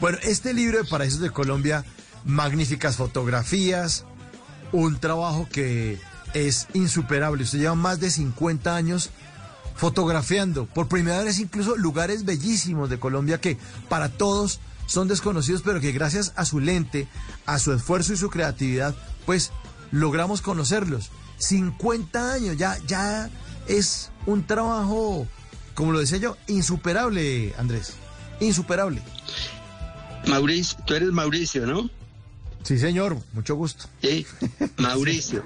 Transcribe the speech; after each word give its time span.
Bueno, 0.00 0.18
este 0.22 0.54
libro 0.54 0.78
de 0.78 0.84
Paraísos 0.84 1.20
de 1.20 1.30
Colombia, 1.30 1.84
magníficas 2.24 2.96
fotografías, 2.96 4.04
un 4.72 4.98
trabajo 4.98 5.48
que 5.50 5.98
es 6.34 6.68
insuperable. 6.74 7.42
Usted 7.42 7.58
lleva 7.58 7.74
más 7.74 8.00
de 8.00 8.10
50 8.10 8.74
años 8.74 9.10
fotografiando, 9.76 10.66
por 10.66 10.88
primera 10.88 11.22
vez 11.22 11.38
incluso 11.38 11.76
lugares 11.76 12.24
bellísimos 12.24 12.90
de 12.90 13.00
Colombia 13.00 13.40
que 13.40 13.56
para 13.88 14.10
todos 14.10 14.60
son 14.86 15.08
desconocidos, 15.08 15.62
pero 15.62 15.80
que 15.80 15.92
gracias 15.92 16.32
a 16.36 16.44
su 16.44 16.60
lente, 16.60 17.08
a 17.46 17.58
su 17.58 17.72
esfuerzo 17.72 18.12
y 18.12 18.16
su 18.16 18.28
creatividad, 18.28 18.94
pues 19.24 19.52
logramos 19.90 20.42
conocerlos. 20.42 21.10
50 21.38 22.32
años, 22.32 22.56
ya, 22.58 22.76
ya 22.86 23.30
es 23.68 24.10
un 24.26 24.46
trabajo, 24.46 25.26
como 25.74 25.92
lo 25.92 26.00
decía 26.00 26.18
yo, 26.18 26.36
insuperable, 26.46 27.54
Andrés. 27.56 27.94
Insuperable. 28.40 29.00
Mauricio, 30.26 30.78
tú 30.86 30.94
eres 30.94 31.10
Mauricio, 31.10 31.66
¿no? 31.66 31.90
Sí, 32.62 32.78
señor, 32.78 33.16
mucho 33.32 33.54
gusto. 33.54 33.86
Sí, 34.02 34.26
Mauricio. 34.76 35.42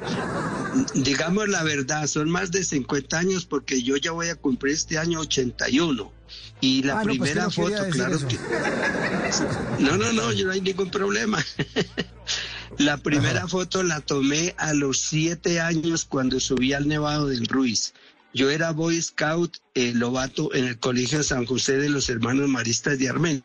Digamos 0.94 1.48
la 1.48 1.62
verdad, 1.62 2.06
son 2.08 2.28
más 2.28 2.50
de 2.50 2.64
50 2.64 3.16
años 3.18 3.44
porque 3.46 3.83
yo 3.83 3.96
ya 3.96 4.10
voy 4.10 4.28
a 4.28 4.34
cumplir 4.34 4.74
este 4.74 4.98
año 4.98 5.20
81. 5.20 6.12
Y 6.60 6.83
la 6.83 6.94
Ah, 6.94 7.02
pues 7.05 7.18
primera 7.18 7.44
no 7.44 7.50
foto, 7.50 7.88
claro 7.91 8.16
eso. 8.16 8.27
que... 8.27 8.36
No, 9.78 9.96
no, 9.96 10.12
no, 10.12 10.33
yo 10.33 10.46
no 10.46 10.52
hay 10.52 10.61
ningún 10.61 10.90
problema. 10.90 11.44
La 12.78 12.96
primera 12.96 13.46
foto 13.46 13.84
la 13.84 14.00
tomé 14.00 14.52
a 14.58 14.72
los 14.72 15.00
siete 15.00 15.61
años 15.61 16.05
cuando 16.05 16.40
subí 16.40 16.72
al 16.72 16.88
Nevado 16.88 17.28
del 17.28 17.46
Ruiz. 17.46 17.94
Yo 18.34 18.50
era 18.50 18.72
Boy 18.72 19.00
Scout 19.00 19.58
eh, 19.74 19.92
Lobato 19.94 20.52
en 20.54 20.64
el 20.64 20.78
Colegio 20.80 21.22
San 21.22 21.46
José 21.46 21.78
de 21.78 21.88
los 21.88 22.08
Hermanos 22.08 22.48
Maristas 22.48 22.98
de 22.98 23.08
Armenia. 23.08 23.44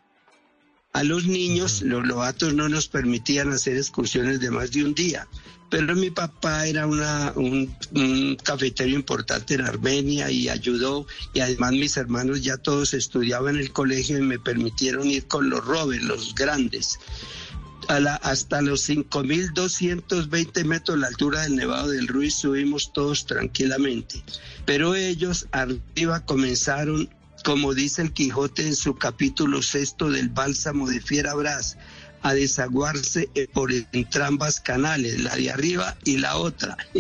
A 0.94 1.04
los 1.04 1.28
niños, 1.28 1.84
los 1.84 2.08
lobatos 2.08 2.56
no 2.56 2.68
nos 2.68 2.88
permitían 2.88 3.52
hacer 3.52 3.78
excursiones 3.78 4.40
de 4.40 4.50
más 4.50 4.72
de 4.72 4.84
un 4.84 4.95
día. 4.95 5.28
Pero 5.70 5.95
mi 5.95 6.10
papá 6.10 6.66
era 6.66 6.88
una, 6.88 7.32
un, 7.36 7.72
un 7.94 8.36
cafetero 8.44 8.90
importante 8.90 9.54
en 9.54 9.62
Armenia 9.62 10.32
y 10.32 10.50
ayudó. 10.50 11.06
Y 11.36 11.42
además 11.42 11.73
mis 11.73 11.95
hermanos 11.95 12.42
ya 12.42 12.58
todos 12.58 12.95
estudiaban 12.95 13.58
en 13.58 13.62
el 13.62 13.72
colegio 13.72 14.17
y 14.17 14.23
me 14.23 14.40
permitieron 14.40 15.06
ir 15.06 15.28
con 15.28 15.52
los 15.52 15.64
Robert, 15.64 16.02
los 16.02 16.34
grandes. 16.34 16.98
A 17.90 18.00
la- 18.00 18.16
hasta 18.18 18.62
los 18.62 18.82
5.220 18.88 20.64
metros 20.64 20.98
la 21.00 21.08
altura 21.08 21.42
del 21.42 21.56
Nevado 21.56 21.90
del 21.90 22.08
Ruiz 22.08 22.36
subimos 22.36 22.94
todos 22.94 23.26
tranquilamente. 23.26 24.23
Pero 24.66 24.94
ellos 24.94 25.48
arriba 25.52 26.23
comenzaron, 26.26 27.10
como 27.44 27.73
dice 27.73 28.04
el 28.04 28.14
Quijote 28.14 28.67
en 28.67 28.76
su 28.76 28.95
capítulo 28.95 29.64
sexto 29.64 30.12
del 30.12 30.30
Bálsamo 30.30 30.88
de 30.88 31.02
Fierabras, 31.02 31.78
a 32.22 32.34
desaguarse 32.34 33.30
eh, 33.36 33.48
por 33.52 33.72
entrambas 33.72 34.59
canales, 34.59 35.20
la 35.22 35.36
de 35.36 35.52
arriba 35.52 35.95
y 36.03 36.17
la 36.17 36.38
otra. 36.38 36.78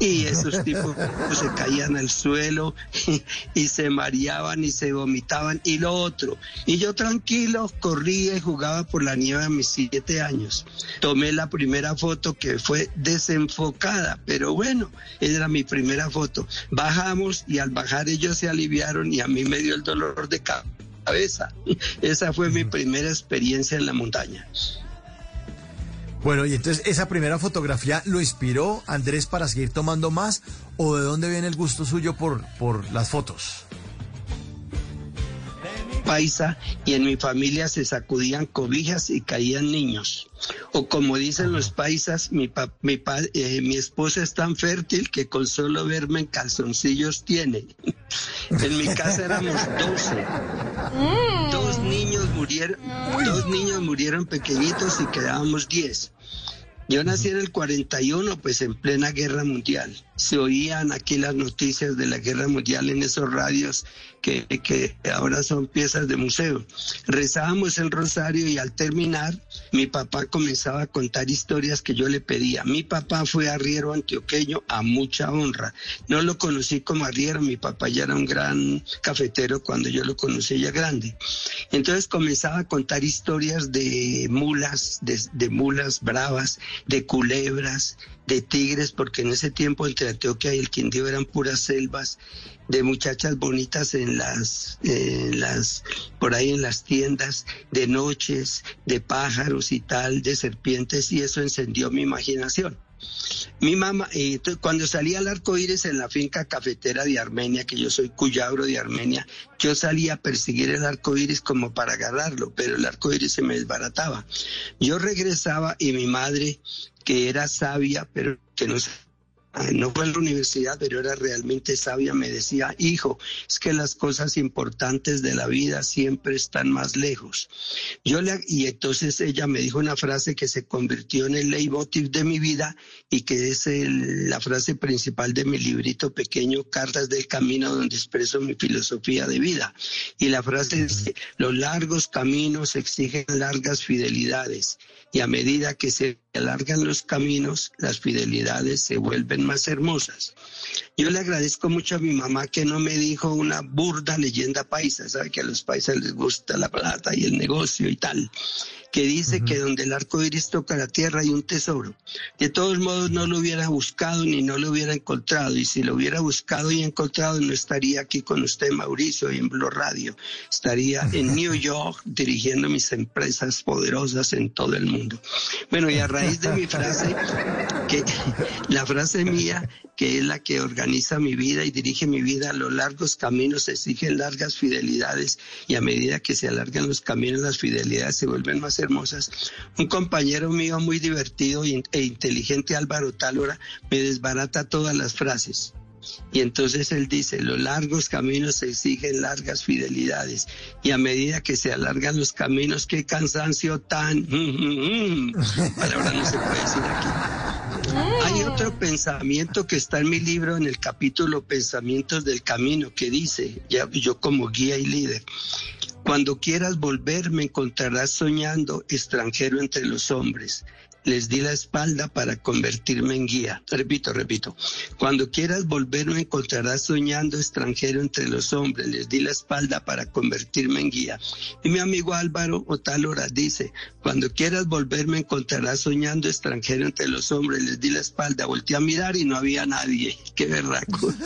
Y 0.00 0.24
esos 0.24 0.64
tipos 0.64 0.96
pues, 0.96 1.38
se 1.38 1.48
caían 1.54 1.96
al 1.96 2.10
suelo 2.10 2.74
y 3.54 3.68
se 3.68 3.90
mareaban 3.90 4.64
y 4.64 4.70
se 4.70 4.92
vomitaban 4.92 5.60
y 5.64 5.78
lo 5.78 5.92
otro. 5.92 6.36
Y 6.66 6.78
yo 6.78 6.94
tranquilo 6.94 7.70
corría 7.80 8.36
y 8.36 8.40
jugaba 8.40 8.84
por 8.84 9.02
la 9.02 9.14
nieve 9.14 9.44
a 9.44 9.48
mis 9.48 9.68
siete 9.68 10.20
años. 10.20 10.66
Tomé 11.00 11.32
la 11.32 11.48
primera 11.48 11.96
foto 11.96 12.34
que 12.34 12.58
fue 12.58 12.90
desenfocada, 12.96 14.18
pero 14.26 14.52
bueno, 14.54 14.90
era 15.20 15.48
mi 15.48 15.62
primera 15.62 16.10
foto. 16.10 16.46
Bajamos 16.70 17.44
y 17.46 17.58
al 17.58 17.70
bajar 17.70 18.08
ellos 18.08 18.38
se 18.38 18.48
aliviaron 18.48 19.12
y 19.12 19.20
a 19.20 19.28
mí 19.28 19.44
me 19.44 19.58
dio 19.58 19.74
el 19.74 19.82
dolor 19.82 20.28
de 20.28 20.40
cabeza 20.40 20.83
cabeza. 21.04 21.52
Esa 22.02 22.32
fue 22.32 22.50
mi 22.50 22.64
primera 22.64 23.08
experiencia 23.08 23.76
en 23.78 23.86
la 23.86 23.92
montaña. 23.92 24.48
Bueno, 26.22 26.46
y 26.46 26.54
entonces 26.54 26.82
esa 26.86 27.06
primera 27.06 27.38
fotografía 27.38 28.00
lo 28.06 28.18
inspiró 28.18 28.82
Andrés 28.86 29.26
para 29.26 29.46
seguir 29.46 29.68
tomando 29.68 30.10
más 30.10 30.40
o 30.78 30.96
de 30.96 31.02
dónde 31.02 31.28
viene 31.28 31.48
el 31.48 31.54
gusto 31.54 31.84
suyo 31.84 32.16
por, 32.16 32.42
por 32.58 32.90
las 32.92 33.10
fotos. 33.10 33.66
Paisa 36.06 36.58
y 36.84 36.92
en 36.94 37.04
mi 37.04 37.16
familia 37.16 37.66
se 37.68 37.84
sacudían 37.84 38.44
cobijas 38.46 39.08
y 39.08 39.22
caían 39.22 39.70
niños. 39.72 40.28
O 40.72 40.86
como 40.88 41.16
dicen 41.16 41.52
los 41.52 41.70
paisas, 41.70 42.30
mi, 42.30 42.48
pa- 42.48 42.72
mi, 42.82 42.98
pa- 42.98 43.20
eh, 43.32 43.60
mi 43.62 43.76
esposa 43.76 44.22
es 44.22 44.34
tan 44.34 44.54
fértil 44.56 45.10
que 45.10 45.28
con 45.28 45.46
solo 45.46 45.86
verme 45.86 46.20
en 46.20 46.26
calzoncillos 46.26 47.24
tiene. 47.24 47.66
En 48.50 48.76
mi 48.76 48.86
casa 48.94 49.24
éramos 49.24 49.54
12. 49.78 50.24
Dos 51.50 51.78
niños 51.80 52.28
murieron, 52.34 52.78
dos 53.24 53.46
niños 53.46 53.80
murieron 53.82 54.26
pequeñitos 54.26 55.00
y 55.00 55.06
quedábamos 55.06 55.68
10. 55.68 56.12
Yo 56.88 57.02
nací 57.02 57.28
en 57.28 57.38
el 57.38 57.50
41, 57.50 58.36
pues 58.40 58.60
en 58.60 58.74
plena 58.74 59.10
guerra 59.10 59.42
mundial. 59.42 59.96
Se 60.16 60.38
oían 60.38 60.92
aquí 60.92 61.16
las 61.16 61.34
noticias 61.34 61.96
de 61.96 62.06
la 62.06 62.18
guerra 62.18 62.46
mundial 62.46 62.90
en 62.90 63.02
esos 63.02 63.32
radios 63.32 63.86
que, 64.24 64.96
ahora 65.12 65.42
son 65.42 65.66
piezas 65.66 66.08
de 66.08 66.16
museo. 66.16 66.64
Rezábamos 67.06 67.76
el 67.78 67.90
rosario 67.90 68.48
y 68.48 68.56
al 68.56 68.72
terminar, 68.72 69.38
mi 69.72 69.86
papá 69.86 70.24
comenzaba 70.26 70.82
a 70.82 70.86
contar 70.86 71.28
historias 71.28 71.82
que 71.82 71.94
yo 71.94 72.08
le 72.08 72.20
pedía. 72.20 72.64
Mi 72.64 72.82
papá 72.82 73.26
fue 73.26 73.50
arriero 73.50 73.92
antioqueño 73.92 74.62
a 74.68 74.82
mucha 74.82 75.30
honra. 75.30 75.74
No 76.08 76.22
lo 76.22 76.38
conocí 76.38 76.80
como 76.80 77.04
arriero, 77.04 77.40
mi 77.40 77.56
papá 77.56 77.88
ya 77.88 78.04
era 78.04 78.14
un 78.14 78.24
gran 78.24 78.82
cafetero 79.02 79.62
cuando 79.62 79.88
yo 79.90 80.04
lo 80.04 80.16
conocí 80.16 80.58
ya 80.58 80.70
grande. 80.70 81.16
Entonces 81.70 82.08
comenzaba 82.08 82.60
a 82.60 82.68
contar 82.68 83.04
historias 83.04 83.72
de 83.72 84.26
mulas, 84.30 85.00
de, 85.02 85.20
de 85.32 85.50
mulas 85.50 86.00
bravas, 86.00 86.58
de 86.86 87.04
culebras, 87.04 87.98
de 88.26 88.40
tigres, 88.40 88.92
porque 88.92 89.22
en 89.22 89.28
ese 89.28 89.50
tiempo 89.50 89.86
entre 89.86 90.08
Antioquia 90.08 90.54
y 90.54 90.58
el 90.58 90.70
Quindío 90.70 91.06
eran 91.06 91.26
puras 91.26 91.60
selvas, 91.60 92.18
de 92.68 92.82
muchachas 92.82 93.38
bonitas 93.38 93.94
en 93.94 94.13
las, 94.18 94.78
en 94.82 95.40
las, 95.40 95.84
por 96.18 96.34
ahí 96.34 96.50
en 96.50 96.62
las 96.62 96.84
tiendas, 96.84 97.46
de 97.70 97.86
noches, 97.86 98.64
de 98.86 99.00
pájaros 99.00 99.72
y 99.72 99.80
tal, 99.80 100.22
de 100.22 100.36
serpientes, 100.36 101.12
y 101.12 101.22
eso 101.22 101.40
encendió 101.40 101.90
mi 101.90 102.02
imaginación. 102.02 102.78
Mi 103.60 103.76
mamá, 103.76 104.08
eh, 104.12 104.40
cuando 104.60 104.86
salía 104.86 105.18
al 105.18 105.28
arco 105.28 105.56
iris 105.56 105.84
en 105.84 105.98
la 105.98 106.08
finca 106.08 106.44
cafetera 106.44 107.04
de 107.04 107.18
Armenia, 107.18 107.64
que 107.64 107.76
yo 107.76 107.90
soy 107.90 108.10
cuyabro 108.10 108.66
de 108.66 108.78
Armenia, 108.78 109.26
yo 109.58 109.74
salía 109.74 110.14
a 110.14 110.16
perseguir 110.16 110.70
el 110.70 110.84
arco 110.84 111.16
iris 111.16 111.40
como 111.40 111.72
para 111.72 111.94
agarrarlo, 111.94 112.52
pero 112.54 112.76
el 112.76 112.84
arco 112.84 113.12
iris 113.12 113.32
se 113.32 113.42
me 113.42 113.54
desbarataba. 113.54 114.26
Yo 114.80 114.98
regresaba 114.98 115.76
y 115.78 115.92
mi 115.92 116.06
madre, 116.06 116.60
que 117.04 117.28
era 117.28 117.48
sabia, 117.48 118.08
pero 118.12 118.38
que 118.54 118.66
no 118.66 118.76
no 119.72 119.90
fue 119.90 120.06
en 120.06 120.12
la 120.12 120.18
universidad, 120.18 120.76
pero 120.78 121.00
era 121.00 121.14
realmente 121.14 121.76
sabia, 121.76 122.12
me 122.12 122.28
decía, 122.28 122.74
hijo, 122.78 123.18
es 123.48 123.58
que 123.58 123.72
las 123.72 123.94
cosas 123.94 124.36
importantes 124.36 125.22
de 125.22 125.34
la 125.34 125.46
vida 125.46 125.82
siempre 125.82 126.34
están 126.34 126.70
más 126.70 126.96
lejos. 126.96 127.48
Yo 128.04 128.20
le, 128.20 128.40
y 128.48 128.66
entonces 128.66 129.20
ella 129.20 129.46
me 129.46 129.60
dijo 129.60 129.78
una 129.78 129.96
frase 129.96 130.34
que 130.34 130.48
se 130.48 130.66
convirtió 130.66 131.26
en 131.26 131.36
el 131.36 131.50
leitmotiv 131.50 132.10
de 132.10 132.24
mi 132.24 132.38
vida 132.38 132.76
y 133.10 133.22
que 133.22 133.48
es 133.48 133.66
la 133.66 134.40
frase 134.40 134.74
principal 134.74 135.32
de 135.34 135.44
mi 135.44 135.58
librito 135.58 136.12
pequeño, 136.12 136.64
Cartas 136.64 137.08
del 137.08 137.26
Camino, 137.28 137.74
donde 137.74 137.96
expreso 137.96 138.40
mi 138.40 138.54
filosofía 138.54 139.26
de 139.26 139.38
vida. 139.38 139.74
Y 140.18 140.28
la 140.28 140.42
frase 140.42 140.84
dice, 140.84 141.14
los 141.36 141.54
largos 141.54 142.08
caminos 142.08 142.76
exigen 142.76 143.24
largas 143.28 143.84
fidelidades 143.84 144.78
y 145.14 145.20
a 145.20 145.28
medida 145.28 145.74
que 145.74 145.92
se 145.92 146.18
alargan 146.34 146.84
los 146.84 147.02
caminos, 147.02 147.70
las 147.78 148.00
fidelidades 148.00 148.80
se 148.80 148.96
vuelven 148.96 149.46
más 149.46 149.68
hermosas. 149.68 150.34
Yo 150.96 151.08
le 151.08 151.20
agradezco 151.20 151.70
mucho 151.70 151.94
a 151.94 152.00
mi 152.00 152.14
mamá 152.14 152.48
que 152.48 152.64
no 152.64 152.80
me 152.80 152.98
dijo 152.98 153.32
una 153.32 153.60
burda 153.60 154.18
leyenda 154.18 154.64
paisa, 154.64 155.08
sabe 155.08 155.30
que 155.30 155.40
a 155.40 155.44
los 155.44 155.62
paisas 155.62 155.98
les 155.98 156.14
gusta 156.14 156.56
la 156.56 156.68
plata 156.68 157.14
y 157.14 157.26
el 157.26 157.38
negocio 157.38 157.88
y 157.88 157.94
tal 157.94 158.28
que 158.94 159.02
dice 159.02 159.44
que 159.44 159.58
donde 159.58 159.82
el 159.82 159.92
arco 159.92 160.22
iris 160.22 160.50
toca 160.50 160.76
la 160.76 160.86
tierra 160.86 161.18
hay 161.18 161.28
un 161.28 161.42
tesoro. 161.42 161.96
De 162.38 162.48
todos 162.48 162.78
modos, 162.78 163.10
no 163.10 163.26
lo 163.26 163.38
hubiera 163.38 163.66
buscado 163.66 164.24
ni 164.24 164.40
no 164.40 164.56
lo 164.56 164.70
hubiera 164.70 164.94
encontrado. 164.94 165.56
Y 165.56 165.64
si 165.64 165.82
lo 165.82 165.96
hubiera 165.96 166.20
buscado 166.20 166.70
y 166.70 166.84
encontrado, 166.84 167.40
no 167.40 167.52
estaría 167.52 168.02
aquí 168.02 168.22
con 168.22 168.44
usted, 168.44 168.70
Mauricio, 168.70 169.32
y 169.32 169.38
en 169.38 169.48
Blue 169.48 169.68
Radio. 169.68 170.16
Estaría 170.48 171.08
en 171.12 171.26
New 171.34 171.54
York 171.54 172.02
dirigiendo 172.04 172.68
mis 172.68 172.92
empresas 172.92 173.64
poderosas 173.64 174.32
en 174.32 174.50
todo 174.50 174.76
el 174.76 174.86
mundo. 174.86 175.03
Bueno, 175.70 175.90
y 175.90 175.98
a 175.98 176.06
raíz 176.06 176.40
de 176.40 176.52
mi 176.52 176.66
frase, 176.66 177.14
que 177.88 178.04
la 178.68 178.86
frase 178.86 179.24
mía, 179.24 179.68
que 179.96 180.18
es 180.18 180.24
la 180.24 180.38
que 180.38 180.60
organiza 180.60 181.18
mi 181.18 181.34
vida 181.34 181.64
y 181.64 181.70
dirige 181.70 182.06
mi 182.06 182.22
vida, 182.22 182.52
los 182.52 182.72
largos 182.72 183.16
caminos 183.16 183.68
exigen 183.68 184.18
largas 184.18 184.56
fidelidades 184.56 185.38
y 185.68 185.76
a 185.76 185.80
medida 185.80 186.20
que 186.20 186.34
se 186.34 186.48
alargan 186.48 186.88
los 186.88 187.00
caminos, 187.00 187.40
las 187.40 187.58
fidelidades 187.58 188.16
se 188.16 188.26
vuelven 188.26 188.60
más 188.60 188.78
hermosas. 188.78 189.30
Un 189.78 189.86
compañero 189.86 190.50
mío 190.50 190.80
muy 190.80 190.98
divertido 190.98 191.64
e 191.64 192.02
inteligente, 192.02 192.76
Álvaro 192.76 193.12
Tálora, 193.12 193.58
me 193.90 194.00
desbarata 194.00 194.68
todas 194.68 194.94
las 194.96 195.14
frases. 195.14 195.74
Y 196.32 196.40
entonces 196.40 196.92
él 196.92 197.08
dice, 197.08 197.40
los 197.40 197.60
largos 197.60 198.08
caminos 198.08 198.62
exigen 198.62 199.20
largas 199.20 199.64
fidelidades. 199.64 200.46
Y 200.82 200.90
a 200.90 200.98
medida 200.98 201.40
que 201.40 201.56
se 201.56 201.72
alargan 201.72 202.18
los 202.18 202.32
caminos, 202.32 202.86
qué 202.86 203.04
cansancio 203.04 203.80
tan... 203.80 204.26
Palabra 205.76 206.12
no 206.12 206.24
se 206.24 206.38
puede 206.38 206.60
decir 206.60 206.82
aquí. 206.82 207.08
Hay 208.24 208.42
otro 208.42 208.76
pensamiento 208.78 209.66
que 209.66 209.76
está 209.76 210.00
en 210.00 210.10
mi 210.10 210.20
libro, 210.20 210.56
en 210.56 210.66
el 210.66 210.78
capítulo 210.78 211.44
Pensamientos 211.44 212.24
del 212.24 212.42
Camino, 212.42 212.92
que 212.94 213.10
dice, 213.10 213.62
ya, 213.68 213.88
yo 213.90 214.20
como 214.20 214.48
guía 214.48 214.76
y 214.78 214.86
líder, 214.86 215.22
cuando 216.04 216.38
quieras 216.38 216.78
volver 216.78 217.30
me 217.30 217.44
encontrarás 217.44 218.10
soñando 218.10 218.84
extranjero 218.88 219.60
entre 219.60 219.86
los 219.86 220.10
hombres. 220.10 220.64
Les 221.04 221.28
di 221.28 221.40
la 221.40 221.52
espalda 221.52 222.08
para 222.08 222.36
convertirme 222.36 223.14
en 223.14 223.26
guía. 223.26 223.62
Repito, 223.70 224.12
repito. 224.12 224.56
Cuando 224.98 225.30
quieras 225.30 225.66
volver 225.66 226.06
me 226.06 226.20
encontrarás 226.20 226.82
soñando 226.82 227.36
extranjero 227.36 228.00
entre 228.00 228.26
los 228.26 228.52
hombres. 228.52 228.86
Les 228.86 229.08
di 229.08 229.20
la 229.20 229.30
espalda 229.30 229.84
para 229.84 230.06
convertirme 230.06 230.80
en 230.80 230.90
guía. 230.90 231.20
Y 231.62 231.68
mi 231.68 231.78
amigo 231.78 232.14
Álvaro 232.14 232.64
Otálora 232.66 233.26
dice, 233.30 233.72
cuando 234.02 234.30
quieras 234.30 234.66
volver 234.66 235.06
me 235.06 235.18
encontrarás 235.18 235.80
soñando 235.80 236.28
extranjero 236.28 236.86
entre 236.86 237.06
los 237.08 237.30
hombres. 237.32 237.62
Les 237.62 237.80
di 237.80 237.90
la 237.90 238.00
espalda, 238.00 238.46
volteé 238.46 238.76
a 238.76 238.80
mirar 238.80 239.16
y 239.16 239.24
no 239.24 239.36
había 239.36 239.66
nadie. 239.66 240.16
Qué 240.34 240.46
berraco. 240.46 241.12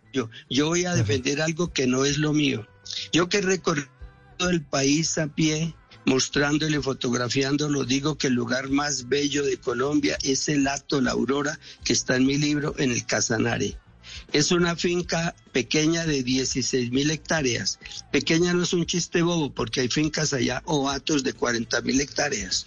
Yo 0.50 0.68
voy 0.68 0.86
a 0.86 0.96
defender 0.96 1.42
algo 1.42 1.72
que 1.72 1.86
no 1.86 2.06
es 2.06 2.18
lo 2.18 2.34
mío. 2.34 2.68
Yo 3.12 3.30
que 3.30 3.38
he 3.38 3.42
recorrido 3.42 3.99
el 4.48 4.62
país 4.62 5.18
a 5.18 5.28
pie, 5.28 5.76
mostrándole, 6.06 6.82
fotografiándolo, 6.82 7.84
digo 7.84 8.18
que 8.18 8.28
el 8.28 8.34
lugar 8.34 8.70
más 8.70 9.10
bello 9.10 9.44
de 9.44 9.58
Colombia 9.58 10.18
es 10.24 10.48
el 10.48 10.66
Hato 10.68 11.02
La 11.02 11.12
Aurora, 11.12 11.60
que 11.84 11.94
está 11.94 12.16
en 12.16 12.26
mi 12.26 12.38
libro, 12.38 12.74
en 12.78 12.92
el 12.92 13.06
Casanare. 13.06 13.78
Es 14.32 14.52
una 14.52 14.76
finca 14.76 15.36
pequeña 15.52 16.06
de 16.06 16.24
16 16.24 16.92
mil 16.92 17.12
hectáreas. 17.12 17.80
Pequeña 18.12 18.54
no 18.54 18.64
es 18.64 18.74
un 18.74 18.86
chiste 18.86 19.22
bobo, 19.22 19.54
porque 19.54 19.82
hay 19.82 19.90
fincas 19.90 20.34
allá 20.34 20.64
o 20.66 20.90
atos 20.90 21.24
de 21.24 21.34
40 21.34 21.82
mil 21.82 22.00
hectáreas 22.00 22.66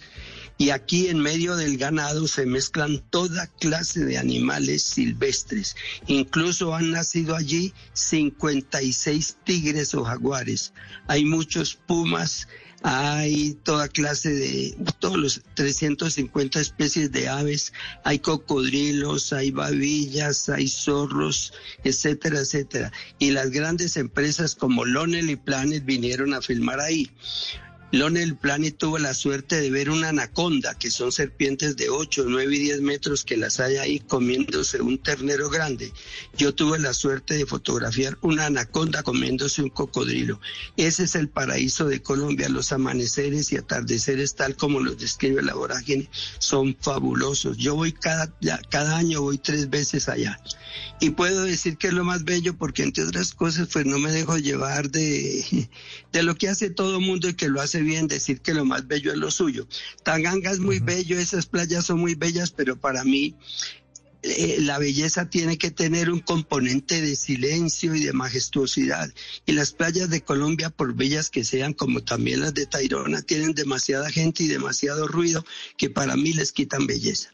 y 0.57 0.69
aquí 0.69 1.07
en 1.07 1.19
medio 1.19 1.55
del 1.55 1.77
ganado 1.77 2.27
se 2.27 2.45
mezclan 2.45 3.03
toda 3.09 3.47
clase 3.47 4.05
de 4.05 4.17
animales 4.17 4.83
silvestres. 4.83 5.75
Incluso 6.07 6.75
han 6.75 6.91
nacido 6.91 7.35
allí 7.35 7.73
56 7.93 9.37
tigres 9.43 9.93
o 9.95 10.03
jaguares. 10.03 10.73
Hay 11.07 11.25
muchos 11.25 11.75
pumas, 11.75 12.47
hay 12.83 13.53
toda 13.63 13.87
clase 13.87 14.29
de, 14.29 14.77
todos 14.99 15.17
los 15.17 15.41
350 15.55 16.59
especies 16.59 17.11
de 17.11 17.29
aves, 17.29 17.71
hay 18.03 18.19
cocodrilos, 18.19 19.31
hay 19.31 19.51
babillas, 19.51 20.49
hay 20.49 20.67
zorros, 20.67 21.53
etcétera, 21.85 22.39
etcétera. 22.39 22.91
Y 23.19 23.31
las 23.31 23.51
grandes 23.51 23.95
empresas 23.95 24.55
como 24.55 24.85
Lonely 24.85 25.37
Planet 25.37 25.85
vinieron 25.85 26.33
a 26.33 26.41
filmar 26.41 26.81
ahí. 26.81 27.09
Lonel 27.93 28.35
Planet 28.35 28.75
tuvo 28.75 28.97
la 28.97 29.13
suerte 29.13 29.61
de 29.61 29.69
ver 29.69 29.91
una 29.91 30.09
anaconda, 30.09 30.73
que 30.73 30.89
son 30.89 31.11
serpientes 31.11 31.77
de 31.77 31.91
8, 31.91 32.25
9 32.27 32.55
y 32.55 32.59
10 32.59 32.81
metros 32.81 33.23
que 33.23 33.37
las 33.37 33.59
hay 33.59 33.77
ahí 33.77 33.99
comiéndose 33.99 34.81
un 34.81 34.97
ternero 34.97 35.47
grande. 35.47 35.93
Yo 36.35 36.55
tuve 36.55 36.79
la 36.79 36.95
suerte 36.95 37.35
de 37.35 37.45
fotografiar 37.45 38.17
una 38.21 38.47
anaconda 38.47 39.03
comiéndose 39.03 39.61
un 39.61 39.69
cocodrilo. 39.69 40.41
Ese 40.75 41.03
es 41.03 41.13
el 41.13 41.29
paraíso 41.29 41.85
de 41.85 42.01
Colombia. 42.01 42.49
Los 42.49 42.71
amaneceres 42.71 43.51
y 43.51 43.57
atardeceres, 43.57 44.33
tal 44.33 44.55
como 44.55 44.79
los 44.79 44.97
describe 44.97 45.43
la 45.43 45.53
vorágine, 45.53 46.09
son 46.39 46.75
fabulosos. 46.81 47.57
Yo 47.57 47.75
voy 47.75 47.91
cada, 47.91 48.33
cada 48.71 48.97
año, 48.97 49.21
voy 49.21 49.37
tres 49.37 49.69
veces 49.69 50.09
allá. 50.09 50.39
Y 50.99 51.11
puedo 51.11 51.43
decir 51.43 51.77
que 51.77 51.87
es 51.87 51.93
lo 51.93 52.03
más 52.03 52.23
bello 52.23 52.57
porque, 52.57 52.81
entre 52.81 53.03
otras 53.03 53.35
cosas, 53.35 53.69
pues 53.71 53.85
no 53.85 53.99
me 53.99 54.11
dejo 54.11 54.39
llevar 54.39 54.89
de, 54.89 55.69
de 56.11 56.23
lo 56.23 56.33
que 56.33 56.49
hace 56.49 56.71
todo 56.71 56.99
mundo 56.99 57.29
y 57.29 57.35
que 57.35 57.49
lo 57.49 57.61
hace 57.61 57.82
bien 57.83 58.07
decir 58.07 58.41
que 58.41 58.53
lo 58.53 58.65
más 58.65 58.87
bello 58.87 59.11
es 59.11 59.17
lo 59.17 59.31
suyo. 59.31 59.67
Tanganga 60.03 60.51
es 60.51 60.59
muy 60.59 60.79
bello, 60.79 61.19
esas 61.19 61.45
playas 61.45 61.85
son 61.85 61.99
muy 61.99 62.15
bellas, 62.15 62.51
pero 62.51 62.75
para 62.75 63.03
mí 63.03 63.35
eh, 64.23 64.57
la 64.61 64.79
belleza 64.79 65.29
tiene 65.29 65.57
que 65.57 65.69
tener 65.69 66.09
un 66.09 66.21
componente 66.21 67.01
de 67.01 67.17
silencio 67.17 67.93
y 67.93 68.05
de 68.05 68.13
majestuosidad. 68.13 69.13
Y 69.45 69.51
las 69.51 69.73
playas 69.73 70.09
de 70.09 70.21
Colombia, 70.21 70.69
por 70.69 70.93
bellas 70.93 71.29
que 71.29 71.43
sean, 71.43 71.73
como 71.73 72.03
también 72.03 72.39
las 72.39 72.53
de 72.53 72.65
Tairona, 72.65 73.21
tienen 73.21 73.53
demasiada 73.53 74.09
gente 74.09 74.43
y 74.43 74.47
demasiado 74.47 75.07
ruido 75.07 75.45
que 75.77 75.89
para 75.89 76.15
mí 76.15 76.31
les 76.31 76.53
quitan 76.53 76.87
belleza. 76.87 77.33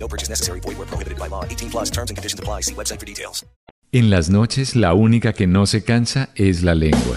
No 0.00 0.08
purchase 0.08 0.30
necessary. 0.30 0.60
Void 0.60 0.78
where 0.78 0.86
prohibited 0.86 1.18
by 1.18 1.28
law. 1.28 1.44
18 1.44 1.70
plus 1.70 1.90
terms 1.90 2.10
and 2.10 2.16
conditions 2.16 2.40
apply. 2.40 2.62
See 2.62 2.74
website 2.74 2.98
for 2.98 3.06
details. 3.06 3.44
En 3.90 4.10
las 4.10 4.28
noches, 4.28 4.76
la 4.76 4.92
única 4.92 5.32
que 5.32 5.46
no 5.46 5.66
se 5.66 5.82
cansa 5.82 6.28
es 6.34 6.62
la 6.62 6.74
lengua. 6.74 7.16